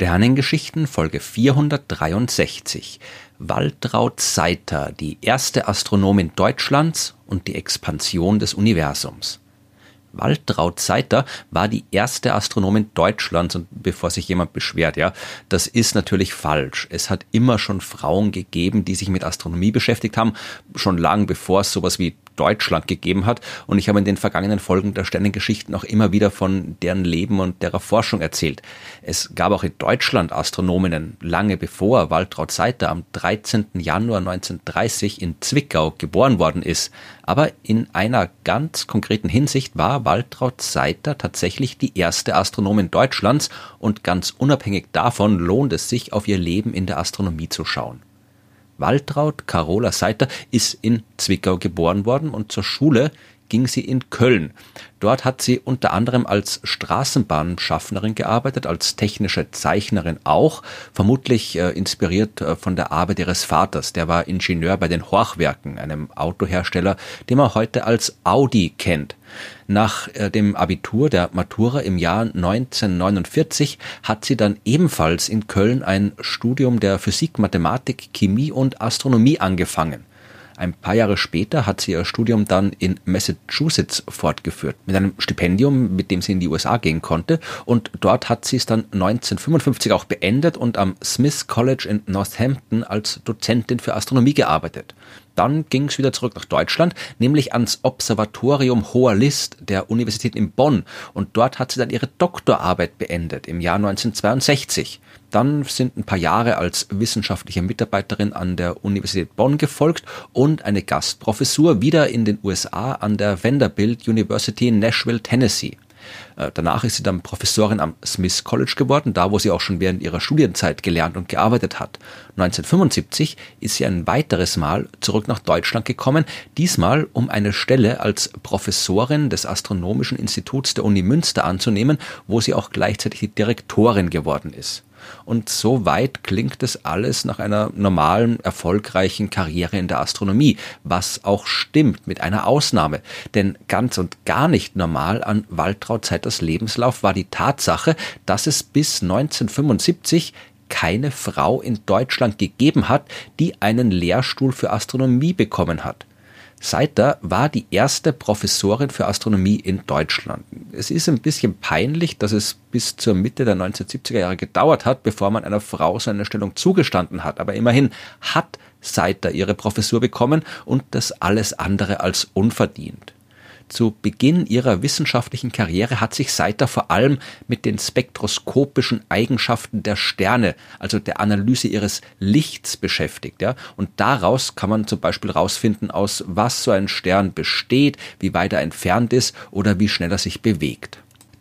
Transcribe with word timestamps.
Sternengeschichten 0.00 0.86
Folge 0.86 1.20
463. 1.20 3.00
Waltraud 3.38 4.18
Seiter, 4.18 4.92
die 4.98 5.18
erste 5.20 5.68
Astronomin 5.68 6.32
Deutschlands 6.34 7.16
und 7.26 7.46
die 7.46 7.54
Expansion 7.54 8.38
des 8.38 8.54
Universums. 8.54 9.40
Waltraud 10.14 10.80
Seiter 10.80 11.26
war 11.50 11.68
die 11.68 11.84
erste 11.90 12.34
Astronomin 12.34 12.90
Deutschlands 12.94 13.56
und 13.56 13.66
bevor 13.70 14.08
sich 14.08 14.26
jemand 14.26 14.54
beschwert, 14.54 14.96
ja, 14.96 15.12
das 15.50 15.66
ist 15.66 15.94
natürlich 15.94 16.32
falsch. 16.32 16.88
Es 16.90 17.10
hat 17.10 17.26
immer 17.30 17.58
schon 17.58 17.82
Frauen 17.82 18.32
gegeben, 18.32 18.86
die 18.86 18.94
sich 18.94 19.10
mit 19.10 19.22
Astronomie 19.22 19.70
beschäftigt 19.70 20.16
haben, 20.16 20.32
schon 20.76 20.96
lang 20.96 21.26
bevor 21.26 21.60
es 21.60 21.72
sowas 21.72 21.98
wie 21.98 22.16
Deutschland 22.36 22.86
gegeben 22.86 23.26
hat. 23.26 23.40
Und 23.66 23.78
ich 23.78 23.88
habe 23.88 23.98
in 23.98 24.04
den 24.04 24.16
vergangenen 24.16 24.58
Folgen 24.58 24.94
der 24.94 25.04
Sternengeschichten 25.04 25.74
auch 25.74 25.84
immer 25.84 26.12
wieder 26.12 26.30
von 26.30 26.76
deren 26.82 27.04
Leben 27.04 27.40
und 27.40 27.62
derer 27.62 27.80
Forschung 27.80 28.20
erzählt. 28.20 28.62
Es 29.02 29.34
gab 29.34 29.52
auch 29.52 29.64
in 29.64 29.72
Deutschland 29.78 30.32
Astronominnen, 30.32 31.16
lange 31.20 31.56
bevor 31.56 32.10
Waltraud 32.10 32.50
Seiter 32.50 32.90
am 32.90 33.04
13. 33.12 33.66
Januar 33.74 34.18
1930 34.18 35.22
in 35.22 35.36
Zwickau 35.40 35.94
geboren 35.96 36.38
worden 36.38 36.62
ist. 36.62 36.92
Aber 37.22 37.52
in 37.62 37.88
einer 37.92 38.28
ganz 38.44 38.86
konkreten 38.86 39.28
Hinsicht 39.28 39.76
war 39.76 40.04
Waltraud 40.04 40.60
Seiter 40.60 41.16
tatsächlich 41.16 41.78
die 41.78 41.96
erste 41.96 42.34
Astronomin 42.34 42.90
Deutschlands 42.90 43.50
und 43.78 44.02
ganz 44.02 44.34
unabhängig 44.36 44.86
davon 44.92 45.38
lohnt 45.38 45.72
es 45.72 45.88
sich, 45.88 46.12
auf 46.12 46.26
ihr 46.26 46.38
Leben 46.38 46.74
in 46.74 46.86
der 46.86 46.98
Astronomie 46.98 47.48
zu 47.48 47.64
schauen. 47.64 48.02
Waltraud 48.80 49.46
Carola 49.46 49.92
Seiter 49.92 50.28
ist 50.50 50.78
in 50.82 51.02
Zwickau 51.16 51.58
geboren 51.58 52.06
worden 52.06 52.30
und 52.30 52.50
zur 52.50 52.64
Schule 52.64 53.12
ging 53.50 53.66
sie 53.66 53.82
in 53.82 54.08
Köln. 54.08 54.54
Dort 55.00 55.24
hat 55.24 55.42
sie 55.42 55.58
unter 55.58 55.92
anderem 55.92 56.26
als 56.26 56.60
Straßenbahnschaffnerin 56.62 58.14
gearbeitet, 58.14 58.66
als 58.66 58.96
technische 58.96 59.50
Zeichnerin 59.50 60.18
auch, 60.24 60.62
vermutlich 60.92 61.58
äh, 61.58 61.70
inspiriert 61.70 62.40
äh, 62.40 62.56
von 62.56 62.76
der 62.76 62.92
Arbeit 62.92 63.18
ihres 63.18 63.44
Vaters. 63.44 63.92
Der 63.92 64.08
war 64.08 64.28
Ingenieur 64.28 64.76
bei 64.76 64.88
den 64.88 65.10
Horchwerken, 65.10 65.78
einem 65.78 66.10
Autohersteller, 66.12 66.96
den 67.28 67.38
man 67.38 67.54
heute 67.54 67.84
als 67.84 68.16
Audi 68.24 68.74
kennt. 68.76 69.16
Nach 69.66 70.08
äh, 70.14 70.30
dem 70.30 70.54
Abitur 70.56 71.08
der 71.08 71.30
Matura 71.32 71.80
im 71.80 71.96
Jahr 71.98 72.22
1949 72.22 73.78
hat 74.02 74.24
sie 74.24 74.36
dann 74.36 74.58
ebenfalls 74.64 75.28
in 75.28 75.46
Köln 75.46 75.82
ein 75.82 76.12
Studium 76.20 76.80
der 76.80 76.98
Physik, 76.98 77.38
Mathematik, 77.38 78.10
Chemie 78.12 78.52
und 78.52 78.80
Astronomie 78.82 79.40
angefangen. 79.40 80.04
Ein 80.60 80.74
paar 80.74 80.92
Jahre 80.92 81.16
später 81.16 81.64
hat 81.64 81.80
sie 81.80 81.92
ihr 81.92 82.04
Studium 82.04 82.44
dann 82.44 82.72
in 82.78 83.00
Massachusetts 83.06 84.02
fortgeführt, 84.06 84.76
mit 84.84 84.94
einem 84.94 85.14
Stipendium, 85.16 85.96
mit 85.96 86.10
dem 86.10 86.20
sie 86.20 86.32
in 86.32 86.40
die 86.40 86.48
USA 86.48 86.76
gehen 86.76 87.00
konnte. 87.00 87.40
Und 87.64 87.90
dort 88.00 88.28
hat 88.28 88.44
sie 88.44 88.56
es 88.56 88.66
dann 88.66 88.80
1955 88.92 89.90
auch 89.92 90.04
beendet 90.04 90.58
und 90.58 90.76
am 90.76 90.96
Smith 91.02 91.46
College 91.46 91.88
in 91.88 92.02
Northampton 92.04 92.84
als 92.84 93.22
Dozentin 93.24 93.78
für 93.78 93.94
Astronomie 93.94 94.34
gearbeitet. 94.34 94.94
Dann 95.34 95.64
ging 95.70 95.86
es 95.88 95.96
wieder 95.96 96.12
zurück 96.12 96.34
nach 96.34 96.44
Deutschland, 96.44 96.94
nämlich 97.18 97.54
ans 97.54 97.78
Observatorium 97.80 98.92
Hoher 98.92 99.14
List 99.14 99.56
der 99.60 99.90
Universität 99.90 100.36
in 100.36 100.50
Bonn. 100.50 100.84
Und 101.14 101.38
dort 101.38 101.58
hat 101.58 101.72
sie 101.72 101.80
dann 101.80 101.88
ihre 101.88 102.10
Doktorarbeit 102.18 102.98
beendet 102.98 103.48
im 103.48 103.62
Jahr 103.62 103.76
1962. 103.76 105.00
Dann 105.30 105.62
sind 105.64 105.96
ein 105.96 106.04
paar 106.04 106.18
Jahre 106.18 106.56
als 106.58 106.88
wissenschaftliche 106.90 107.62
Mitarbeiterin 107.62 108.32
an 108.32 108.56
der 108.56 108.84
Universität 108.84 109.36
Bonn 109.36 109.58
gefolgt 109.58 110.04
und 110.32 110.64
eine 110.64 110.82
Gastprofessur 110.82 111.80
wieder 111.80 112.08
in 112.08 112.24
den 112.24 112.38
USA 112.42 112.92
an 112.92 113.16
der 113.16 113.42
Vanderbilt 113.42 114.08
University 114.08 114.68
in 114.68 114.80
Nashville, 114.80 115.20
Tennessee. 115.20 115.76
Äh, 116.36 116.50
danach 116.52 116.84
ist 116.84 116.96
sie 116.96 117.02
dann 117.02 117.20
Professorin 117.20 117.80
am 117.80 117.94
Smith 118.04 118.44
College 118.44 118.74
geworden, 118.76 119.12
da 119.12 119.30
wo 119.30 119.38
sie 119.38 119.50
auch 119.50 119.60
schon 119.60 119.80
während 119.80 120.02
ihrer 120.02 120.20
Studienzeit 120.20 120.82
gelernt 120.82 121.16
und 121.16 121.28
gearbeitet 121.28 121.78
hat. 121.78 121.98
1975 122.36 123.36
ist 123.60 123.76
sie 123.76 123.86
ein 123.86 124.06
weiteres 124.06 124.56
Mal 124.56 124.88
zurück 125.00 125.28
nach 125.28 125.38
Deutschland 125.38 125.84
gekommen, 125.84 126.24
diesmal 126.56 127.08
um 127.12 127.28
eine 127.28 127.52
Stelle 127.52 128.00
als 128.00 128.30
Professorin 128.42 129.30
des 129.30 129.46
Astronomischen 129.46 130.18
Instituts 130.18 130.74
der 130.74 130.84
Uni 130.84 131.02
Münster 131.02 131.44
anzunehmen, 131.44 131.98
wo 132.26 132.40
sie 132.40 132.54
auch 132.54 132.70
gleichzeitig 132.70 133.20
die 133.20 133.28
Direktorin 133.28 134.10
geworden 134.10 134.52
ist. 134.52 134.82
Und 135.24 135.48
so 135.48 135.84
weit 135.84 136.24
klingt 136.24 136.62
es 136.62 136.84
alles 136.84 137.24
nach 137.24 137.38
einer 137.38 137.70
normalen, 137.74 138.40
erfolgreichen 138.40 139.30
Karriere 139.30 139.78
in 139.78 139.88
der 139.88 140.00
Astronomie, 140.00 140.56
was 140.84 141.24
auch 141.24 141.46
stimmt, 141.46 142.06
mit 142.06 142.20
einer 142.20 142.46
Ausnahme. 142.46 143.00
Denn 143.34 143.58
ganz 143.68 143.98
und 143.98 144.24
gar 144.24 144.48
nicht 144.48 144.76
normal 144.76 145.22
an 145.22 145.44
Waltraud 145.50 146.04
Zeiters 146.04 146.40
Lebenslauf 146.40 147.02
war 147.02 147.14
die 147.14 147.26
Tatsache, 147.30 147.96
dass 148.26 148.46
es 148.46 148.62
bis 148.62 149.02
1975 149.02 150.32
keine 150.68 151.10
Frau 151.10 151.60
in 151.60 151.80
Deutschland 151.84 152.38
gegeben 152.38 152.88
hat, 152.88 153.04
die 153.38 153.60
einen 153.60 153.90
Lehrstuhl 153.90 154.52
für 154.52 154.70
Astronomie 154.70 155.32
bekommen 155.32 155.84
hat. 155.84 156.06
Seiter 156.62 157.18
war 157.22 157.48
die 157.48 157.66
erste 157.70 158.12
Professorin 158.12 158.90
für 158.90 159.06
Astronomie 159.06 159.56
in 159.56 159.80
Deutschland. 159.86 160.44
Es 160.72 160.90
ist 160.90 161.08
ein 161.08 161.18
bisschen 161.18 161.56
peinlich, 161.56 162.18
dass 162.18 162.32
es 162.32 162.54
bis 162.70 162.96
zur 162.96 163.14
Mitte 163.14 163.46
der 163.46 163.56
1970er 163.56 164.18
Jahre 164.18 164.36
gedauert 164.36 164.84
hat, 164.84 165.02
bevor 165.02 165.30
man 165.30 165.44
einer 165.44 165.60
Frau 165.60 165.98
so 165.98 166.10
eine 166.10 166.26
Stellung 166.26 166.54
zugestanden 166.56 167.24
hat. 167.24 167.40
Aber 167.40 167.54
immerhin 167.54 167.90
hat 168.20 168.58
Seiter 168.82 169.30
ihre 169.30 169.54
Professur 169.54 170.00
bekommen 170.00 170.42
und 170.66 170.84
das 170.90 171.12
alles 171.12 171.54
andere 171.54 172.00
als 172.00 172.28
unverdient. 172.34 173.14
Zu 173.70 173.94
Beginn 174.02 174.46
ihrer 174.46 174.82
wissenschaftlichen 174.82 175.52
Karriere 175.52 176.00
hat 176.00 176.12
sich 176.12 176.32
Seiter 176.32 176.66
vor 176.66 176.90
allem 176.90 177.18
mit 177.46 177.64
den 177.64 177.78
spektroskopischen 177.78 179.02
Eigenschaften 179.08 179.84
der 179.84 179.94
Sterne, 179.94 180.56
also 180.80 180.98
der 180.98 181.20
Analyse 181.20 181.68
ihres 181.68 182.00
Lichts 182.18 182.76
beschäftigt. 182.76 183.40
Ja? 183.40 183.54
Und 183.76 183.88
daraus 183.96 184.56
kann 184.56 184.70
man 184.70 184.88
zum 184.88 184.98
Beispiel 184.98 185.30
herausfinden, 185.32 185.92
aus 185.92 186.24
was 186.26 186.64
so 186.64 186.72
ein 186.72 186.88
Stern 186.88 187.32
besteht, 187.32 187.96
wie 188.18 188.34
weit 188.34 188.52
er 188.52 188.60
entfernt 188.60 189.12
ist 189.12 189.36
oder 189.52 189.78
wie 189.78 189.88
schnell 189.88 190.10
er 190.10 190.18
sich 190.18 190.42
bewegt. 190.42 190.98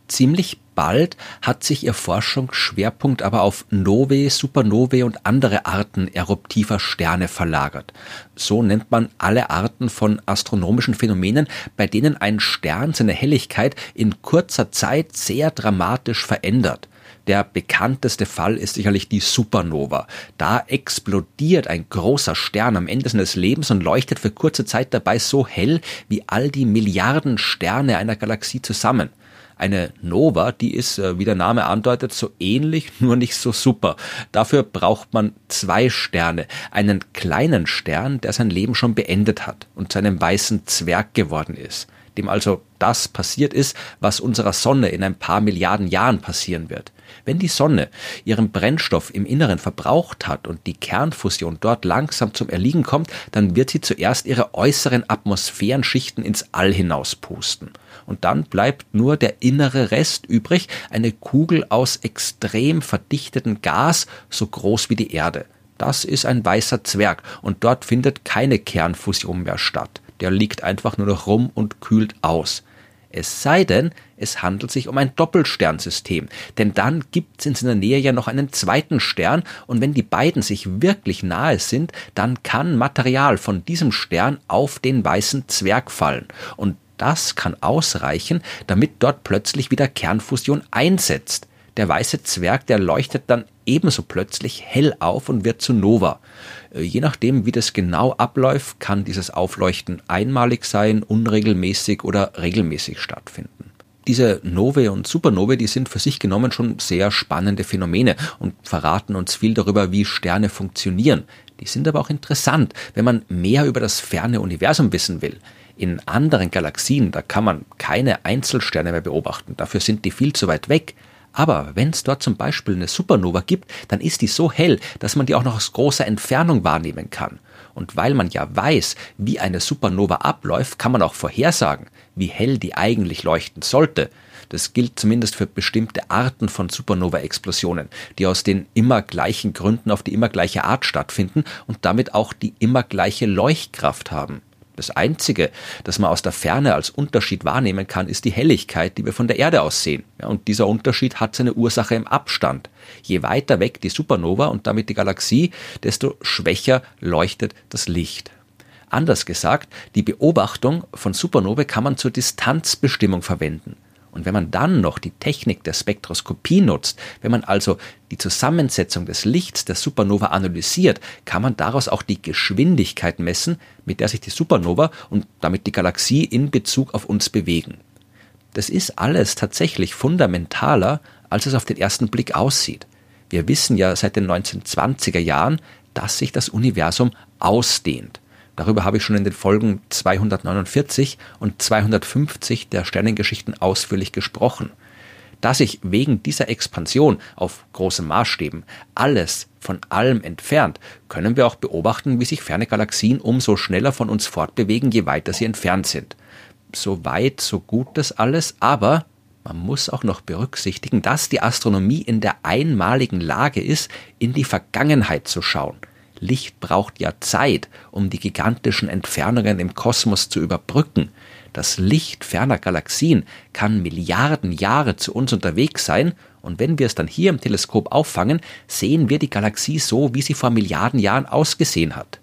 Ziemlich 0.08 0.60
bald 0.80 1.18
hat 1.42 1.66
sich 1.66 1.84
ihr 1.84 1.94
Forschungsschwerpunkt 1.94 3.22
aber 3.22 3.42
auf 3.42 3.66
Novae, 3.70 4.30
Supernovae 4.30 5.04
und 5.04 5.26
andere 5.26 5.66
Arten 5.66 6.08
eruptiver 6.08 6.80
Sterne 6.80 7.28
verlagert. 7.28 7.92
So 8.38 8.64
nennt 8.64 8.90
man 8.90 9.10
alle 9.18 9.50
Arten 9.50 9.90
von 9.90 10.22
astronomischen 10.26 10.94
Phänomenen, 10.94 11.48
bei 11.76 11.86
denen 11.86 12.16
ein 12.16 12.40
Stern 12.40 12.94
seine 12.94 13.12
Helligkeit 13.12 13.76
in 13.94 14.22
kurzer 14.22 14.72
Zeit 14.72 15.18
sehr 15.18 15.52
dramatisch 15.52 16.26
verändert. 16.26 16.88
Der 17.28 17.44
bekannteste 17.44 18.26
Fall 18.26 18.56
ist 18.56 18.76
sicherlich 18.76 19.10
die 19.10 19.20
Supernova. 19.20 20.08
Da 20.38 20.64
explodiert 20.66 21.68
ein 21.68 21.88
großer 21.90 22.36
Stern 22.36 22.78
am 22.78 22.88
Ende 22.88 23.10
seines 23.10 23.36
Lebens 23.36 23.70
und 23.70 23.84
leuchtet 23.84 24.18
für 24.18 24.32
kurze 24.32 24.64
Zeit 24.64 24.94
dabei 24.94 25.20
so 25.20 25.46
hell 25.46 25.82
wie 26.08 26.24
all 26.28 26.48
die 26.50 26.66
Milliarden 26.66 27.38
Sterne 27.38 27.98
einer 27.98 28.16
Galaxie 28.16 28.62
zusammen. 28.62 29.10
Eine 29.60 29.94
Nova, 30.02 30.52
die 30.52 30.74
ist, 30.74 30.98
äh, 30.98 31.20
wie 31.20 31.26
der 31.26 31.36
Name 31.36 31.66
andeutet, 31.66 32.12
so 32.14 32.32
ähnlich, 32.40 32.94
nur 33.00 33.16
nicht 33.16 33.36
so 33.36 33.52
super. 33.52 33.96
Dafür 34.32 34.64
braucht 34.64 35.14
man 35.14 35.34
zwei 35.50 35.90
Sterne. 35.90 36.48
Einen 36.72 37.04
kleinen 37.14 37.68
Stern, 37.68 38.20
der 38.22 38.34
sein 38.34 38.50
Leben 38.50 38.74
schon 38.74 38.96
beendet 38.96 39.46
hat 39.46 39.68
und 39.76 39.92
zu 39.92 40.00
einem 40.00 40.20
weißen 40.20 40.66
Zwerg 40.66 41.14
geworden 41.14 41.56
ist 41.56 41.88
dem 42.18 42.30
also 42.30 42.62
das 42.80 43.08
passiert 43.08 43.54
ist, 43.54 43.76
was 44.00 44.20
unserer 44.20 44.54
Sonne 44.54 44.90
in 44.90 45.04
ein 45.04 45.16
paar 45.16 45.42
Milliarden 45.42 45.88
Jahren 45.88 46.20
passieren 46.20 46.70
wird. 46.70 46.92
Wenn 47.26 47.40
die 47.40 47.48
Sonne 47.48 47.90
ihren 48.24 48.52
Brennstoff 48.52 49.14
im 49.14 49.26
Inneren 49.26 49.60
verbraucht 49.60 50.28
hat 50.28 50.48
und 50.48 50.66
die 50.68 50.74
Kernfusion 50.74 51.58
dort 51.60 51.86
langsam 51.86 52.34
zum 52.34 52.50
Erliegen 52.50 52.84
kommt, 52.84 53.10
dann 53.32 53.56
wird 53.56 53.70
sie 53.70 53.82
zuerst 53.82 54.26
ihre 54.26 54.54
äußeren 54.54 55.04
Atmosphärenschichten 55.08 56.24
ins 56.24 56.46
All 56.52 56.74
hinaus 56.74 57.16
pusten. 57.16 57.72
Und 58.06 58.24
dann 58.24 58.44
bleibt 58.44 58.94
nur 58.94 59.18
der 59.18 59.42
innere 59.42 59.92
Rest 59.92 60.26
übrig, 60.26 60.68
eine 60.90 61.12
Kugel 61.12 61.66
aus 61.70 61.98
extrem 61.98 62.82
verdichtetem 62.82 63.62
Gas, 63.62 64.08
so 64.30 64.48
groß 64.48 64.90
wie 64.90 64.96
die 64.96 65.14
Erde. 65.14 65.46
Das 65.78 66.04
ist 66.04 66.26
ein 66.26 66.44
weißer 66.44 66.84
Zwerg 66.84 67.24
und 67.42 67.64
dort 67.64 67.86
findet 67.86 68.26
keine 68.26 68.60
Kernfusion 68.60 69.44
mehr 69.44 69.58
statt 69.58 70.02
der 70.20 70.32
liegt 70.32 70.64
einfach 70.64 70.98
nur 70.98 71.08
noch 71.08 71.28
rum 71.28 71.52
und 71.54 71.82
kühlt 71.82 72.16
aus. 72.22 72.64
Es 73.12 73.42
sei 73.42 73.64
denn, 73.64 73.92
es 74.18 74.44
handelt 74.44 74.72
sich 74.72 74.88
um 74.88 74.98
ein 74.98 75.16
Doppelsternsystem, 75.16 76.30
denn 76.58 76.76
dann 76.76 77.06
gibt's 77.12 77.48
in 77.48 77.56
seiner 77.56 77.74
Nähe 77.74 77.98
ja 77.98 78.12
noch 78.12 78.28
einen 78.28 78.54
zweiten 78.54 79.00
Stern, 79.00 79.44
und 79.66 79.82
wenn 79.82 79.96
die 79.96 80.04
beiden 80.04 80.44
sich 80.44 80.82
wirklich 80.82 81.24
nahe 81.24 81.58
sind, 81.58 81.92
dann 82.14 82.44
kann 82.44 82.78
Material 82.78 83.38
von 83.38 83.66
diesem 83.66 83.92
Stern 83.92 84.40
auf 84.48 84.78
den 84.78 85.04
weißen 85.04 85.48
Zwerg 85.48 85.90
fallen, 85.90 86.28
und 86.56 86.78
das 86.98 87.36
kann 87.36 87.56
ausreichen, 87.62 88.42
damit 88.68 88.92
dort 89.00 89.24
plötzlich 89.24 89.72
wieder 89.72 89.88
Kernfusion 89.88 90.62
einsetzt. 90.70 91.48
Der 91.78 91.88
weiße 91.88 92.24
Zwerg, 92.24 92.68
der 92.68 92.80
leuchtet 92.80 93.24
dann 93.28 93.46
ebenso 93.66 94.02
plötzlich 94.02 94.64
hell 94.66 94.96
auf 95.00 95.30
und 95.30 95.46
wird 95.46 95.62
zu 95.62 95.74
Nova. 95.74 96.20
Äh, 96.74 96.82
je 96.82 97.02
nachdem, 97.02 97.46
wie 97.46 97.52
das 97.52 97.74
genau 97.74 98.14
abläuft, 98.14 98.80
kann 98.80 99.06
dieses 99.06 99.30
Aufleuchten 99.30 100.02
einmalig 100.08 100.66
sein, 100.66 101.04
unregelmäßig 101.04 102.04
oder 102.04 102.34
regelmäßig 102.38 103.00
stattfinden. 103.00 103.72
Diese 104.08 104.42
Novae 104.42 104.92
und 104.92 105.06
Supernovae, 105.06 105.56
die 105.56 105.68
sind 105.68 105.88
für 105.88 106.00
sich 106.00 106.20
genommen 106.20 106.52
schon 106.52 106.80
sehr 106.80 107.12
spannende 107.12 107.64
Phänomene 107.64 108.16
und 108.40 108.56
verraten 108.64 109.16
uns 109.16 109.36
viel 109.36 109.54
darüber, 109.54 109.92
wie 109.92 110.04
Sterne 110.04 110.50
funktionieren. 110.50 111.26
Die 111.60 111.68
sind 111.68 111.88
aber 111.88 112.00
auch 112.00 112.10
interessant, 112.10 112.74
wenn 112.96 113.06
man 113.06 113.24
mehr 113.30 113.66
über 113.66 113.80
das 113.80 114.00
ferne 114.00 114.42
Universum 114.42 114.92
wissen 114.92 115.22
will. 115.22 115.38
In 115.78 116.00
anderen 116.08 116.50
Galaxien, 116.50 117.12
da 117.12 117.22
kann 117.22 117.44
man 117.44 117.66
keine 117.78 118.26
Einzelsterne 118.26 118.92
mehr 118.92 119.02
beobachten, 119.02 119.56
dafür 119.56 119.80
sind 119.80 120.04
die 120.06 120.12
viel 120.12 120.34
zu 120.34 120.48
weit 120.48 120.70
weg. 120.70 120.96
Aber 121.34 121.72
wenn 121.76 121.92
es 121.92 122.04
dort 122.04 122.24
zum 122.24 122.36
Beispiel 122.36 122.76
eine 122.76 122.88
Supernova 122.88 123.42
gibt, 123.42 123.72
dann 123.88 124.02
ist 124.02 124.22
die 124.22 124.28
so 124.28 124.52
hell, 124.52 124.80
dass 125.00 125.16
man 125.16 125.26
die 125.26 125.36
auch 125.36 125.44
noch 125.44 125.56
aus 125.56 125.72
großer 125.74 126.06
Entfernung 126.06 126.64
wahrnehmen 126.64 127.10
kann. 127.10 127.40
Und 127.76 127.96
weil 127.96 128.14
man 128.14 128.30
ja 128.30 128.48
weiß, 128.54 128.96
wie 129.18 129.40
eine 129.40 129.60
Supernova 129.60 130.16
abläuft, 130.16 130.80
kann 130.80 130.92
man 130.92 131.02
auch 131.02 131.14
vorhersagen, 131.14 131.88
wie 132.16 132.28
hell 132.28 132.58
die 132.58 132.76
eigentlich 132.76 133.24
leuchten 133.24 133.62
sollte. 133.62 134.10
Das 134.50 134.74
gilt 134.74 135.00
zumindest 135.00 135.36
für 135.36 135.46
bestimmte 135.46 136.10
Arten 136.10 136.50
von 136.50 136.70
Supernova-Explosionen, 136.70 137.90
die 138.18 138.26
aus 138.26 138.44
den 138.44 138.66
immer 138.74 139.02
gleichen 139.02 139.54
Gründen 139.54 139.92
auf 139.92 140.02
die 140.02 140.14
immer 140.14 140.30
gleiche 140.30 140.64
Art 140.64 140.86
stattfinden 140.86 141.44
und 141.68 141.78
damit 141.84 142.16
auch 142.16 142.34
die 142.34 142.54
immer 142.60 142.84
gleiche 142.84 143.28
Leuchtkraft 143.28 144.12
haben. 144.12 144.42
Das 144.80 144.92
Einzige, 144.92 145.52
das 145.84 146.00
man 146.00 146.10
aus 146.10 146.22
der 146.22 146.32
Ferne 146.32 146.74
als 146.74 146.90
Unterschied 146.90 147.44
wahrnehmen 147.44 147.86
kann, 147.86 148.08
ist 148.08 148.24
die 148.24 148.32
Helligkeit, 148.32 148.98
die 148.98 149.04
wir 149.04 149.12
von 149.12 149.28
der 149.28 149.38
Erde 149.38 149.62
aus 149.62 149.84
sehen. 149.84 150.06
Ja, 150.22 150.28
und 150.28 150.48
dieser 150.48 150.68
Unterschied 150.68 151.20
hat 151.20 151.36
seine 151.36 151.54
Ursache 151.54 151.96
im 151.96 152.08
Abstand. 152.08 152.70
Je 153.04 153.22
weiter 153.22 153.60
weg 153.60 153.82
die 153.82 153.90
Supernova 153.90 154.46
und 154.46 154.68
damit 154.68 154.88
die 154.88 154.94
Galaxie, 154.94 155.52
desto 155.84 156.16
schwächer 156.22 156.82
leuchtet 157.02 157.56
das 157.68 157.90
Licht. 157.90 158.32
Anders 158.90 159.26
gesagt, 159.26 159.68
die 159.96 160.02
Beobachtung 160.02 160.86
von 160.94 161.14
Supernovae 161.14 161.66
kann 161.66 161.84
man 161.84 161.98
zur 161.98 162.12
Distanzbestimmung 162.12 163.22
verwenden. 163.22 163.76
Und 164.12 164.26
wenn 164.26 164.34
man 164.34 164.52
dann 164.52 164.82
noch 164.82 165.00
die 165.00 165.12
Technik 165.12 165.64
der 165.64 165.74
Spektroskopie 165.74 166.62
nutzt, 166.62 167.00
wenn 167.22 167.32
man 167.32 167.44
also 167.44 167.78
die 168.12 168.18
Zusammensetzung 168.18 169.06
des 169.06 169.26
Lichts 169.26 169.66
der 169.66 169.76
Supernova 169.76 170.28
analysiert, 170.28 171.00
kann 171.26 171.42
man 171.42 171.56
daraus 171.58 171.88
auch 171.88 172.02
die 172.02 172.22
Geschwindigkeit 172.22 173.20
messen, 173.20 173.58
mit 173.86 174.00
der 174.00 174.08
sich 174.08 174.22
die 174.22 174.32
Supernova 174.32 174.92
und 175.10 175.28
damit 175.42 175.68
die 175.68 175.72
Galaxie 175.72 176.24
in 176.24 176.50
Bezug 176.50 176.94
auf 176.94 177.06
uns 177.06 177.30
bewegen. 177.30 177.78
Das 178.54 178.70
ist 178.70 178.98
alles 178.98 179.36
tatsächlich 179.36 179.94
fundamentaler, 179.94 181.02
als 181.30 181.46
es 181.46 181.54
auf 181.54 181.66
den 181.66 181.78
ersten 181.78 182.10
Blick 182.10 182.36
aussieht. 182.36 182.88
Wir 183.30 183.48
wissen 183.48 183.78
ja 183.78 183.96
seit 183.96 184.16
den 184.16 184.30
1920er 184.30 185.20
Jahren, 185.20 185.62
dass 185.94 186.18
sich 186.18 186.32
das 186.32 186.50
Universum 186.50 187.12
ausdehnt. 187.38 188.20
Darüber 188.60 188.84
habe 188.84 188.98
ich 188.98 189.04
schon 189.04 189.16
in 189.16 189.24
den 189.24 189.32
Folgen 189.32 189.80
249 189.88 191.18
und 191.40 191.62
250 191.62 192.68
der 192.68 192.84
Sternengeschichten 192.84 193.54
ausführlich 193.62 194.12
gesprochen. 194.12 194.72
Da 195.40 195.54
sich 195.54 195.80
wegen 195.82 196.22
dieser 196.24 196.50
Expansion 196.50 197.20
auf 197.38 197.64
großem 197.72 198.06
Maßstäben 198.06 198.66
alles 198.96 199.48
von 199.62 199.80
allem 199.88 200.22
entfernt, 200.24 200.82
können 201.08 201.38
wir 201.38 201.48
auch 201.48 201.56
beobachten, 201.56 202.20
wie 202.20 202.26
sich 202.26 202.42
ferne 202.42 202.68
Galaxien 202.68 203.22
umso 203.22 203.56
schneller 203.56 203.94
von 203.94 204.10
uns 204.10 204.28
fortbewegen, 204.28 204.92
je 204.92 205.06
weiter 205.06 205.32
sie 205.32 205.46
entfernt 205.46 205.88
sind. 205.88 206.18
So 206.76 207.06
weit, 207.06 207.40
so 207.40 207.62
gut 207.62 207.88
das 207.94 208.12
alles, 208.12 208.58
aber 208.60 209.06
man 209.46 209.56
muss 209.56 209.88
auch 209.88 210.04
noch 210.04 210.20
berücksichtigen, 210.20 211.02
dass 211.02 211.30
die 211.30 211.42
Astronomie 211.42 212.02
in 212.02 212.20
der 212.20 212.36
einmaligen 212.44 213.22
Lage 213.22 213.62
ist, 213.62 213.90
in 214.18 214.34
die 214.34 214.44
Vergangenheit 214.44 215.30
zu 215.30 215.42
schauen. 215.42 215.78
Licht 216.20 216.60
braucht 216.60 217.00
ja 217.00 217.14
Zeit, 217.20 217.70
um 217.92 218.10
die 218.10 218.20
gigantischen 218.20 218.90
Entfernungen 218.90 219.60
im 219.60 219.74
Kosmos 219.74 220.30
zu 220.30 220.40
überbrücken. 220.40 221.10
Das 221.54 221.78
Licht 221.78 222.24
ferner 222.24 222.58
Galaxien 222.58 223.26
kann 223.54 223.82
Milliarden 223.82 224.52
Jahre 224.52 224.96
zu 224.96 225.14
uns 225.14 225.34
unterwegs 225.34 225.86
sein, 225.86 226.14
und 226.42 226.60
wenn 226.60 226.80
wir 226.80 226.86
es 226.86 226.96
dann 226.96 227.08
hier 227.08 227.32
im 227.32 227.42
Teleskop 227.42 227.92
auffangen, 227.92 228.40
sehen 228.68 229.10
wir 229.10 229.20
die 229.20 229.30
Galaxie 229.30 229.78
so, 229.78 230.14
wie 230.14 230.22
sie 230.22 230.34
vor 230.34 230.52
Milliarden 230.52 231.00
Jahren 231.00 231.26
ausgesehen 231.26 231.96
hat. 231.98 232.20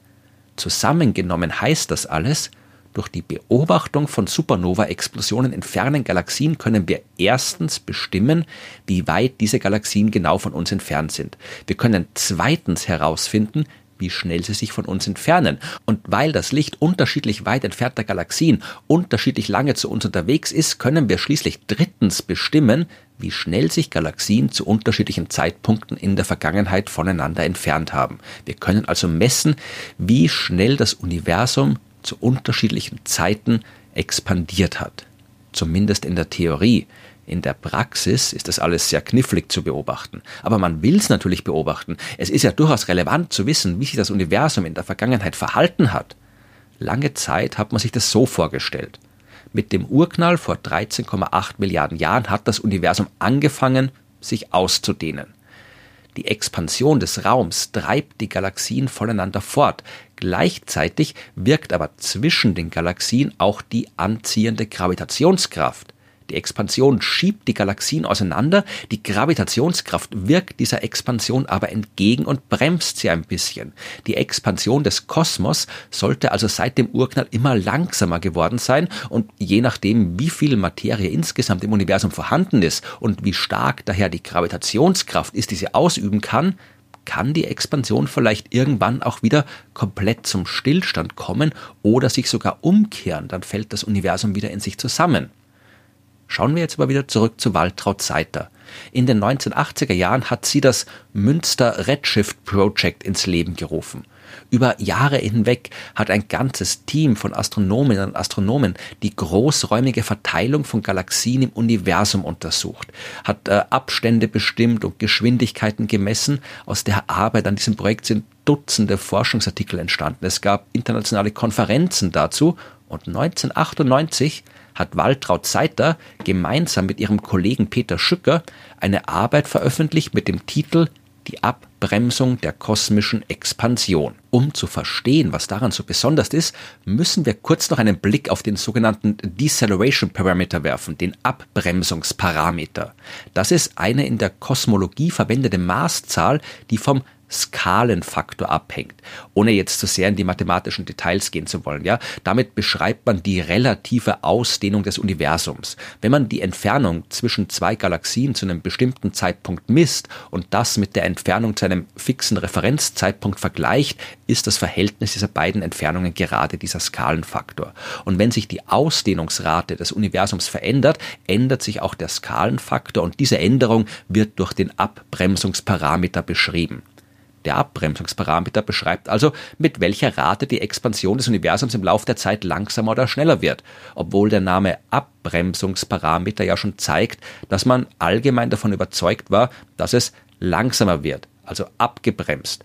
Zusammengenommen 0.57 1.61
heißt 1.61 1.91
das 1.91 2.07
alles, 2.07 2.51
durch 2.97 3.09
die 3.09 3.21
Beobachtung 3.21 4.09
von 4.09 4.27
Supernova-Explosionen 4.27 5.53
in 5.53 5.63
fernen 5.63 6.03
Galaxien 6.03 6.57
können 6.57 6.89
wir 6.89 7.03
erstens 7.19 7.79
bestimmen, 7.79 8.47
wie 8.87 9.07
weit 9.07 9.35
diese 9.41 9.59
Galaxien 9.59 10.11
genau 10.11 10.39
von 10.39 10.55
uns 10.55 10.73
entfernt 10.73 11.13
sind. 11.13 11.37
Wir 11.67 11.77
können 11.77 12.07
zweitens 12.15 12.89
herausfinden, 12.89 13.67
wie 13.99 14.11
schnell 14.11 14.45
sie 14.45 14.55
sich 14.55 14.73
von 14.73 14.85
uns 14.85 15.07
entfernen. 15.07 15.59
Und 15.85 16.01
weil 16.07 16.33
das 16.33 16.53
Licht 16.53 16.81
unterschiedlich 16.81 17.45
weit 17.47 17.65
entfernter 17.65 18.05
Galaxien 18.05 18.63
unterschiedlich 18.87 19.49
lange 19.49 19.75
zu 19.75 19.91
uns 19.91 20.05
unterwegs 20.05 20.53
ist, 20.53 20.79
können 20.79 21.09
wir 21.09 21.19
schließlich 21.19 21.61
drittens 21.67 22.23
bestimmen, 22.23 22.87
wie 23.19 23.31
schnell 23.31 23.71
sich 23.71 23.91
Galaxien 23.91 24.51
zu 24.51 24.67
unterschiedlichen 24.67 25.31
Zeitpunkten 25.31 25.97
in 25.97 26.17
der 26.17 26.25
Vergangenheit 26.25 26.91
voneinander 26.91 27.45
entfernt 27.45 27.93
haben. 27.93 28.19
Wir 28.45 28.55
können 28.55 28.85
also 28.85 29.09
messen, 29.09 29.57
wie 29.99 30.29
schnell 30.29 30.77
das 30.77 30.95
Universum 30.95 31.79
zu 32.03 32.17
unterschiedlichen 32.21 33.01
Zeiten 33.05 33.61
expandiert 33.95 34.81
hat. 34.81 35.07
Zumindest 35.53 36.05
in 36.05 36.17
der 36.17 36.29
Theorie. 36.29 36.87
In 37.27 37.43
der 37.43 37.55
Praxis 37.55 38.33
ist 38.33 38.47
das 38.47 38.61
alles 38.61 38.89
sehr 38.89 39.03
knifflig 39.03 39.51
zu 39.51 39.65
beobachten. 39.65 40.23
Aber 40.43 40.59
man 40.59 40.83
will 40.83 40.97
es 40.97 41.09
natürlich 41.09 41.43
beobachten. 41.43 41.97
Es 42.19 42.31
ist 42.31 42.43
ja 42.43 42.53
durchaus 42.53 42.87
relevant 42.87 43.33
zu 43.33 43.47
wissen, 43.47 43.81
wie 43.81 43.85
sich 43.85 43.97
das 43.97 44.11
Universum 44.11 44.65
in 44.65 44.75
der 44.75 44.85
Vergangenheit 44.85 45.35
verhalten 45.35 45.93
hat. 45.93 46.15
Lange 46.79 47.15
Zeit 47.15 47.59
hat 47.59 47.73
man 47.73 47.81
sich 47.81 47.91
das 47.91 48.11
so 48.11 48.27
vorgestellt. 48.27 49.01
Mit 49.53 49.73
dem 49.73 49.87
Urknall 49.87 50.39
vor 50.39 50.57
13,8 50.57 51.55
Milliarden 51.59 51.99
Jahren 51.99 52.31
hat 52.31 52.47
das 52.47 52.61
Universum 52.61 53.09
angefangen, 53.19 53.91
sich 54.21 54.53
auszudehnen. 54.53 55.35
Die 56.17 56.27
Expansion 56.27 57.01
des 57.01 57.25
Raums 57.25 57.73
treibt 57.73 58.21
die 58.21 58.29
Galaxien 58.29 58.89
voneinander 58.89 59.41
fort. 59.41 59.83
Gleichzeitig 60.17 61.15
wirkt 61.35 61.73
aber 61.73 61.91
zwischen 61.99 62.55
den 62.55 62.71
Galaxien 62.71 63.35
auch 63.39 63.63
die 63.63 63.89
anziehende 63.97 64.67
Gravitationskraft. 64.67 65.93
Die 66.31 66.35
Expansion 66.35 67.01
schiebt 67.01 67.47
die 67.49 67.55
Galaxien 67.55 68.05
auseinander, 68.05 68.65
die 68.91 69.03
Gravitationskraft 69.03 70.11
wirkt 70.29 70.61
dieser 70.61 70.83
Expansion 70.83 71.47
aber 71.47 71.71
entgegen 71.71 72.25
und 72.25 72.49
bremst 72.49 72.99
sie 72.99 73.11
ein 73.11 73.23
bisschen. 73.23 73.73
Die 74.07 74.17
Expansion 74.17 74.83
des 74.83 75.07
Kosmos 75.07 75.67
sollte 75.91 76.33
also 76.33 76.49
seit 76.49 76.79
dem 76.79 76.89
Urknall 76.89 77.29
immer 77.31 77.57
langsamer 77.57 78.21
geworden 78.21 78.59
sein 78.59 78.89
und 79.09 79.31
je 79.39 79.61
nachdem, 79.61 80.19
wie 80.19 80.31
viel 80.31 80.57
Materie 80.57 81.09
insgesamt 81.09 81.63
im 81.65 81.73
Universum 81.73 82.11
vorhanden 82.11 82.63
ist 82.63 82.85
und 83.01 83.25
wie 83.25 83.35
stark 83.35 83.85
daher 83.85 84.09
die 84.09 84.23
Gravitationskraft 84.23 85.35
ist, 85.35 85.51
die 85.51 85.57
sie 85.57 85.75
ausüben 85.75 86.21
kann, 86.21 86.57
kann 87.07 87.33
die 87.33 87.45
Expansion 87.45 88.07
vielleicht 88.07 88.53
irgendwann 88.53 89.03
auch 89.03 89.23
wieder 89.23 89.47
komplett 89.73 90.27
zum 90.27 90.45
Stillstand 90.45 91.17
kommen 91.17 91.55
oder 91.83 92.11
sich 92.11 92.29
sogar 92.29 92.59
umkehren, 92.61 93.29
dann 93.29 93.43
fällt 93.43 93.73
das 93.73 93.85
Universum 93.85 94.35
wieder 94.35 94.51
in 94.51 94.61
sich 94.61 94.77
zusammen. 94.77 95.31
Schauen 96.29 96.55
wir 96.55 96.63
jetzt 96.63 96.79
aber 96.79 96.89
wieder 96.89 97.09
zurück 97.09 97.41
zu 97.41 97.55
Waltraud 97.55 98.03
Seiter. 98.03 98.51
In 98.93 99.07
den 99.07 99.23
1980er 99.23 99.93
Jahren 99.93 100.25
hat 100.25 100.45
sie 100.45 100.61
das 100.61 100.87
Münster 101.13 101.87
Redshift 101.87 102.45
Project 102.45 103.05
ins 103.05 103.27
Leben 103.27 103.55
gerufen. 103.55 104.05
Über 104.51 104.81
Jahre 104.81 105.19
hinweg 105.19 105.71
hat 105.95 106.11
ein 106.11 106.29
ganzes 106.29 106.85
Team 106.85 107.17
von 107.17 107.35
Astronominnen 107.35 108.11
und 108.11 108.17
Astronomen 108.17 108.75
die 109.03 109.15
großräumige 109.15 110.03
Verteilung 110.03 110.65
von 110.65 110.83
Galaxien 110.83 111.43
im 111.43 111.51
Universum 111.51 112.25
untersucht, 112.25 112.93
hat 113.25 113.49
äh, 113.49 113.63
Abstände 113.71 114.29
bestimmt 114.29 114.85
und 114.85 114.99
Geschwindigkeiten 114.99 115.87
gemessen. 115.87 116.41
Aus 116.65 116.85
der 116.85 117.09
Arbeit 117.09 117.47
an 117.47 117.57
diesem 117.57 117.77
Projekt 117.77 118.07
sind 118.07 118.25
Dutzende 118.45 118.97
Forschungsartikel 118.97 119.81
entstanden. 119.81 120.25
Es 120.25 120.41
gab 120.41 120.67
internationale 120.73 121.33
Konferenzen 121.33 122.13
dazu 122.13 122.57
und 122.89 123.09
1998 123.09 124.45
hat 124.77 124.97
Waltraud 124.97 125.47
Seiter 125.47 125.99
gemeinsam 126.23 126.87
mit 126.87 127.01
ihrem 127.01 127.23
Kollegen 127.23 127.69
Peter 127.69 127.99
Schücker 127.99 128.45
eine 128.79 129.09
Arbeit 129.09 129.49
veröffentlicht 129.49 130.15
mit 130.15 130.29
dem 130.29 130.47
Titel 130.47 130.89
Die 131.27 131.43
Abbremsung 131.43 132.41
der 132.41 132.53
kosmischen 132.53 133.29
Expansion. 133.29 134.15
Um 134.31 134.55
zu 134.55 134.69
verstehen, 134.69 135.33
was 135.33 135.49
daran 135.49 135.73
so 135.73 135.83
besonders 135.83 136.29
ist, 136.29 136.55
müssen 136.85 137.27
wir 137.27 137.35
kurz 137.35 137.69
noch 137.71 137.79
einen 137.79 137.99
Blick 137.99 138.29
auf 138.29 138.45
den 138.45 138.57
sogenannten 138.57 139.17
Deceleration 139.23 140.11
Parameter 140.11 140.63
werfen, 140.63 140.97
den 140.97 141.17
Abbremsungsparameter. 141.25 142.95
Das 143.35 143.51
ist 143.51 143.73
eine 143.77 144.07
in 144.07 144.19
der 144.19 144.31
Kosmologie 144.31 145.11
verwendete 145.11 145.59
Maßzahl, 145.59 146.41
die 146.71 146.79
vom 146.79 147.03
Skalenfaktor 147.31 148.51
abhängt, 148.51 148.95
ohne 149.35 149.51
jetzt 149.51 149.79
zu 149.79 149.87
sehr 149.87 150.09
in 150.09 150.17
die 150.17 150.25
mathematischen 150.25 150.85
Details 150.85 151.31
gehen 151.31 151.47
zu 151.47 151.65
wollen. 151.65 151.85
Ja, 151.85 151.99
damit 152.25 152.55
beschreibt 152.55 153.07
man 153.07 153.23
die 153.23 153.41
relative 153.41 154.23
Ausdehnung 154.23 154.83
des 154.83 154.99
Universums. 154.99 155.77
Wenn 156.01 156.13
man 156.13 156.29
die 156.29 156.41
Entfernung 156.41 157.05
zwischen 157.11 157.49
zwei 157.49 157.75
Galaxien 157.75 158.35
zu 158.35 158.47
einem 158.47 158.63
bestimmten 158.63 159.13
Zeitpunkt 159.13 159.69
misst 159.71 160.09
und 160.31 160.47
das 160.51 160.79
mit 160.79 160.97
der 160.97 161.05
Entfernung 161.05 161.57
zu 161.57 161.65
einem 161.65 161.87
fixen 161.97 162.37
Referenzzeitpunkt 162.37 163.41
vergleicht, 163.41 164.01
ist 164.27 164.47
das 164.47 164.59
Verhältnis 164.59 165.13
dieser 165.13 165.29
beiden 165.29 165.63
Entfernungen 165.63 166.15
gerade 166.15 166.59
dieser 166.59 166.81
Skalenfaktor. 166.81 167.75
Und 168.05 168.19
wenn 168.19 168.31
sich 168.31 168.49
die 168.49 168.67
Ausdehnungsrate 168.67 169.77
des 169.77 169.93
Universums 169.93 170.49
verändert, 170.49 170.99
ändert 171.27 171.63
sich 171.63 171.81
auch 171.83 171.95
der 171.95 172.09
Skalenfaktor 172.09 173.03
und 173.03 173.21
diese 173.21 173.39
Änderung 173.39 173.87
wird 174.09 174.39
durch 174.39 174.53
den 174.53 174.77
Abbremsungsparameter 174.79 176.23
beschrieben. 176.23 176.83
Der 177.47 177.57
Abbremsungsparameter 177.57 178.61
beschreibt 178.61 179.09
also, 179.09 179.33
mit 179.57 179.81
welcher 179.81 180.19
Rate 180.19 180.49
die 180.49 180.61
Expansion 180.61 181.17
des 181.17 181.29
Universums 181.29 181.75
im 181.75 181.85
Laufe 181.85 182.05
der 182.05 182.17
Zeit 182.17 182.43
langsamer 182.43 182.91
oder 182.91 183.07
schneller 183.07 183.41
wird, 183.41 183.63
obwohl 183.95 184.29
der 184.29 184.41
Name 184.41 184.79
Abbremsungsparameter 184.91 186.45
ja 186.45 186.57
schon 186.57 186.77
zeigt, 186.77 187.25
dass 187.49 187.65
man 187.65 187.87
allgemein 188.01 188.51
davon 188.51 188.73
überzeugt 188.73 189.31
war, 189.31 189.51
dass 189.77 189.93
es 189.95 190.13
langsamer 190.41 191.05
wird, 191.05 191.29
also 191.45 191.67
abgebremst. 191.79 192.65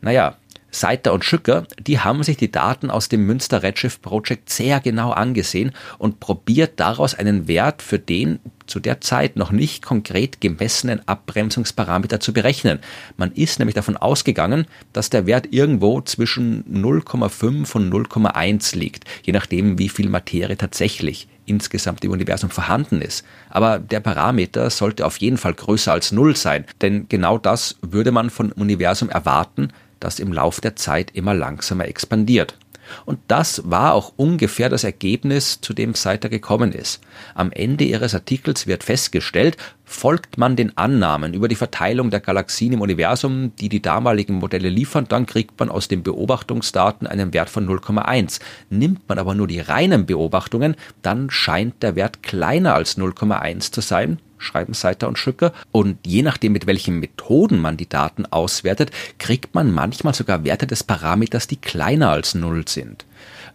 Naja, 0.00 0.36
Seiter 0.70 1.14
und 1.14 1.24
Schücker, 1.24 1.66
die 1.80 2.00
haben 2.00 2.22
sich 2.22 2.36
die 2.36 2.52
Daten 2.52 2.90
aus 2.90 3.08
dem 3.08 3.26
Münster 3.26 3.62
Redshift 3.62 4.02
Project 4.02 4.50
sehr 4.50 4.80
genau 4.80 5.12
angesehen 5.12 5.72
und 5.98 6.20
probiert 6.20 6.72
daraus 6.76 7.14
einen 7.14 7.48
Wert 7.48 7.80
für 7.82 7.98
den 7.98 8.38
zu 8.66 8.80
der 8.80 9.00
Zeit 9.00 9.36
noch 9.36 9.50
nicht 9.50 9.82
konkret 9.82 10.42
gemessenen 10.42 11.00
Abbremsungsparameter 11.08 12.20
zu 12.20 12.34
berechnen. 12.34 12.80
Man 13.16 13.32
ist 13.32 13.58
nämlich 13.58 13.74
davon 13.74 13.96
ausgegangen, 13.96 14.66
dass 14.92 15.08
der 15.08 15.26
Wert 15.26 15.48
irgendwo 15.52 16.02
zwischen 16.02 16.64
0,5 16.64 17.74
und 17.74 17.90
0,1 17.90 18.76
liegt, 18.76 19.04
je 19.22 19.32
nachdem, 19.32 19.78
wie 19.78 19.88
viel 19.88 20.10
Materie 20.10 20.58
tatsächlich 20.58 21.28
insgesamt 21.46 22.04
im 22.04 22.10
Universum 22.10 22.50
vorhanden 22.50 23.00
ist. 23.00 23.24
Aber 23.48 23.78
der 23.78 24.00
Parameter 24.00 24.68
sollte 24.68 25.06
auf 25.06 25.16
jeden 25.16 25.38
Fall 25.38 25.54
größer 25.54 25.92
als 25.92 26.12
0 26.12 26.36
sein, 26.36 26.66
denn 26.82 27.08
genau 27.08 27.38
das 27.38 27.76
würde 27.80 28.12
man 28.12 28.28
vom 28.28 28.52
Universum 28.52 29.08
erwarten, 29.08 29.72
das 30.00 30.18
im 30.18 30.32
Lauf 30.32 30.60
der 30.60 30.76
Zeit 30.76 31.10
immer 31.14 31.34
langsamer 31.34 31.86
expandiert. 31.86 32.56
Und 33.04 33.18
das 33.28 33.62
war 33.70 33.94
auch 33.94 34.12
ungefähr 34.16 34.68
das 34.68 34.84
Ergebnis, 34.84 35.60
zu 35.60 35.74
dem 35.74 35.94
Seiter 35.94 36.28
gekommen 36.28 36.72
ist. 36.72 37.00
Am 37.34 37.52
Ende 37.52 37.84
ihres 37.84 38.14
Artikels 38.14 38.66
wird 38.66 38.84
festgestellt, 38.84 39.56
folgt 39.88 40.36
man 40.36 40.54
den 40.54 40.76
Annahmen 40.76 41.32
über 41.32 41.48
die 41.48 41.54
Verteilung 41.54 42.10
der 42.10 42.20
Galaxien 42.20 42.74
im 42.74 42.82
Universum, 42.82 43.52
die 43.56 43.70
die 43.70 43.80
damaligen 43.80 44.34
Modelle 44.34 44.68
liefern, 44.68 45.06
dann 45.08 45.26
kriegt 45.26 45.58
man 45.58 45.70
aus 45.70 45.88
den 45.88 46.02
Beobachtungsdaten 46.02 47.06
einen 47.06 47.32
Wert 47.32 47.48
von 47.48 47.66
0,1. 47.66 48.40
Nimmt 48.68 49.08
man 49.08 49.18
aber 49.18 49.34
nur 49.34 49.46
die 49.46 49.60
reinen 49.60 50.04
Beobachtungen, 50.04 50.76
dann 51.02 51.30
scheint 51.30 51.82
der 51.82 51.96
Wert 51.96 52.22
kleiner 52.22 52.74
als 52.74 52.98
0,1 52.98 53.72
zu 53.72 53.80
sein, 53.80 54.18
schreiben 54.36 54.74
Seiter 54.74 55.08
und 55.08 55.18
Schücker. 55.18 55.52
Und 55.72 55.98
je 56.06 56.22
nachdem, 56.22 56.52
mit 56.52 56.66
welchen 56.66 57.00
Methoden 57.00 57.58
man 57.58 57.76
die 57.76 57.88
Daten 57.88 58.26
auswertet, 58.26 58.90
kriegt 59.18 59.54
man 59.54 59.72
manchmal 59.72 60.14
sogar 60.14 60.44
Werte 60.44 60.66
des 60.66 60.84
Parameters, 60.84 61.46
die 61.46 61.56
kleiner 61.56 62.10
als 62.10 62.34
Null 62.34 62.68
sind. 62.68 63.04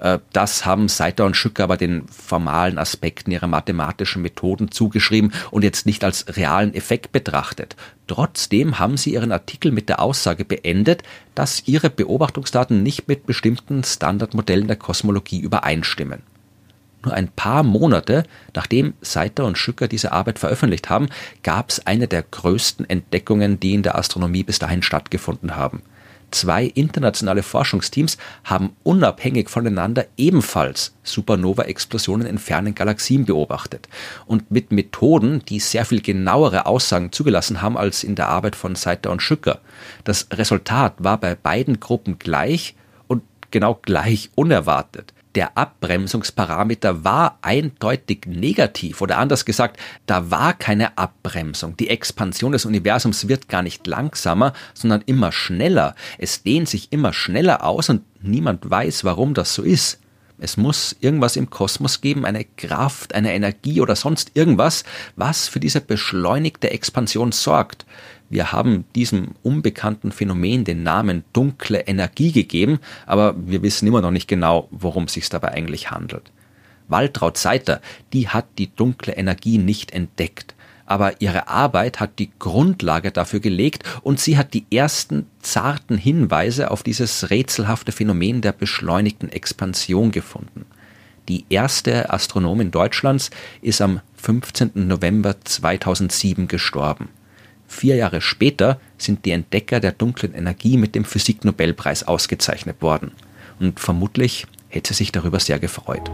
Äh, 0.04 0.20
das 0.34 0.66
haben 0.66 0.90
Seiter 0.90 1.26
und 1.26 1.36
Schücker 1.36 1.64
aber 1.64 1.78
den 1.78 2.08
formalen 2.10 2.78
Aspekten 2.78 3.32
ihrer 3.32 3.48
mathematischen 3.48 4.22
Methoden 4.22 4.70
zugeschrieben 4.70 5.34
und 5.50 5.64
jetzt 5.64 5.86
nicht 5.88 6.04
als 6.04 6.26
realen 6.38 6.76
Effekt 6.76 7.12
betrachtet. 7.12 7.76
Trotzdem 8.08 8.78
haben 8.78 8.98
sie 8.98 9.14
ihren 9.14 9.32
Artikel 9.32 9.72
mit 9.72 9.90
der 9.90 10.02
Aussage 10.02 10.46
beendet, 10.46 11.04
dass 11.34 11.64
ihre 11.66 11.90
Beobachtungsdaten 11.90 12.84
nicht 12.84 13.08
mit 13.08 13.26
bestimmten 13.26 13.84
Standardmodellen 13.84 14.68
der 14.68 14.76
Kosmologie 14.76 15.40
übereinstimmen. 15.40 16.22
Nur 17.06 17.14
ein 17.14 17.30
paar 17.30 17.64
Monate 17.64 18.24
nachdem 18.54 18.94
Seiter 19.02 19.46
und 19.46 19.58
Schücker 19.58 19.88
diese 19.88 20.12
Arbeit 20.12 20.40
veröffentlicht 20.40 20.90
haben, 20.90 21.08
gab 21.44 21.70
es 21.70 21.86
eine 21.86 22.08
der 22.08 22.24
größten 22.24 22.90
Entdeckungen, 22.90 23.60
die 23.60 23.74
in 23.74 23.84
der 23.84 23.98
Astronomie 23.98 24.44
bis 24.44 24.60
dahin 24.60 24.84
stattgefunden 24.84 25.56
haben. 25.56 25.82
Zwei 26.34 26.66
internationale 26.66 27.44
Forschungsteams 27.44 28.18
haben 28.44 28.76
unabhängig 28.82 29.52
voneinander 29.52 30.08
ebenfalls 30.18 30.96
Supernova-Explosionen 31.04 32.26
in 32.26 32.40
fernen 32.40 32.74
Galaxien 32.74 33.26
beobachtet 33.26 33.88
und 34.26 34.50
mit 34.50 34.72
Methoden, 34.72 35.46
die 35.48 35.60
sehr 35.60 35.86
viel 35.86 36.02
genauere 36.02 36.66
Aussagen 36.66 37.12
zugelassen 37.12 37.62
haben 37.62 37.78
als 37.78 38.04
in 38.04 38.16
der 38.16 38.30
Arbeit 38.30 38.56
von 38.56 38.74
Seiter 38.74 39.12
und 39.12 39.22
Schücker. 39.22 39.60
Das 40.06 40.26
Resultat 40.34 40.96
war 40.98 41.20
bei 41.20 41.36
beiden 41.36 41.80
Gruppen 41.80 42.18
gleich 42.18 42.74
und 43.08 43.22
genau 43.52 43.80
gleich 43.84 44.32
unerwartet 44.34 45.14
der 45.36 45.58
Abbremsungsparameter 45.58 47.04
war 47.04 47.40
eindeutig 47.42 48.26
negativ 48.28 49.02
oder 49.02 49.18
anders 49.18 49.46
gesagt, 49.46 49.80
da 50.06 50.30
war 50.30 50.54
keine 50.54 50.98
Abbremsung. 50.98 51.76
Die 51.78 51.90
Expansion 51.90 52.52
des 52.52 52.66
Universums 52.66 53.28
wird 53.28 53.50
gar 53.50 53.64
nicht 53.64 53.88
langsamer, 53.88 54.54
sondern 54.74 55.04
immer 55.06 55.32
schneller. 55.32 55.96
Es 56.18 56.44
dehnt 56.44 56.70
sich 56.70 56.92
immer 56.92 57.14
schneller 57.14 57.64
aus 57.64 57.90
und 57.90 58.04
niemand 58.22 58.70
weiß, 58.70 59.04
warum 59.04 59.34
das 59.34 59.54
so 59.56 59.64
ist. 59.64 60.00
Es 60.40 60.58
muss 60.58 60.96
irgendwas 61.00 61.36
im 61.36 61.50
Kosmos 61.50 62.02
geben, 62.02 62.26
eine 62.26 62.44
Kraft, 62.44 63.16
eine 63.16 63.34
Energie 63.34 63.80
oder 63.82 63.96
sonst 63.96 64.32
irgendwas, 64.34 64.84
was 65.16 65.48
für 65.48 65.60
diese 65.60 65.80
beschleunigte 65.80 66.72
Expansion 66.72 67.32
sorgt. 67.32 67.86
Wir 68.34 68.52
haben 68.52 68.86
diesem 68.96 69.36
unbekannten 69.44 70.12
Phänomen 70.12 70.64
den 70.64 70.82
Namen 70.82 71.24
dunkle 71.34 71.82
Energie 71.82 72.32
gegeben, 72.32 72.80
aber 73.06 73.36
wir 73.38 73.62
wissen 73.62 73.88
immer 73.88 74.02
noch 74.02 74.10
nicht 74.10 74.28
genau, 74.28 74.68
worum 74.72 75.04
es 75.04 75.14
sich 75.14 75.30
dabei 75.30 75.50
eigentlich 75.50 75.92
handelt. 75.92 76.32
Waltraud 76.88 77.38
Seiter, 77.38 77.80
die 78.12 78.30
hat 78.30 78.48
die 78.58 78.76
dunkle 78.76 79.14
Energie 79.14 79.60
nicht 79.60 79.92
entdeckt, 79.92 80.56
aber 80.88 81.22
ihre 81.22 81.48
Arbeit 81.48 82.00
hat 82.00 82.18
die 82.18 82.32
Grundlage 82.40 83.12
dafür 83.12 83.40
gelegt 83.40 83.84
und 84.02 84.20
sie 84.20 84.36
hat 84.36 84.56
die 84.56 84.66
ersten 84.72 85.28
zarten 85.40 86.00
Hinweise 86.00 86.72
auf 86.72 86.82
dieses 86.82 87.30
rätselhafte 87.30 87.92
Phänomen 87.92 88.42
der 88.42 88.54
beschleunigten 88.54 89.30
Expansion 89.30 90.10
gefunden. 90.10 90.66
Die 91.30 91.46
erste 91.50 92.12
Astronomin 92.12 92.72
Deutschlands 92.72 93.30
ist 93.62 93.80
am 93.80 94.02
15. 94.16 94.72
November 94.74 95.36
2007 95.40 96.48
gestorben. 96.48 97.10
Vier 97.68 97.96
Jahre 97.96 98.22
später 98.22 98.80
sind 98.98 99.26
die 99.26 99.32
Entdecker 99.32 99.80
der 99.80 99.92
dunklen 99.92 100.34
Energie 100.34 100.78
mit 100.78 100.96
dem 100.96 101.06
Physiknobelpreis 101.06 102.04
ausgezeichnet 102.04 102.82
worden. 102.82 103.12
Und 103.60 103.80
vermutlich 103.80 104.46
hätte 104.70 104.94
sie 104.94 105.00
sich 105.00 105.12
darüber 105.12 105.40
sehr 105.40 105.60
gefreut. 105.60 106.10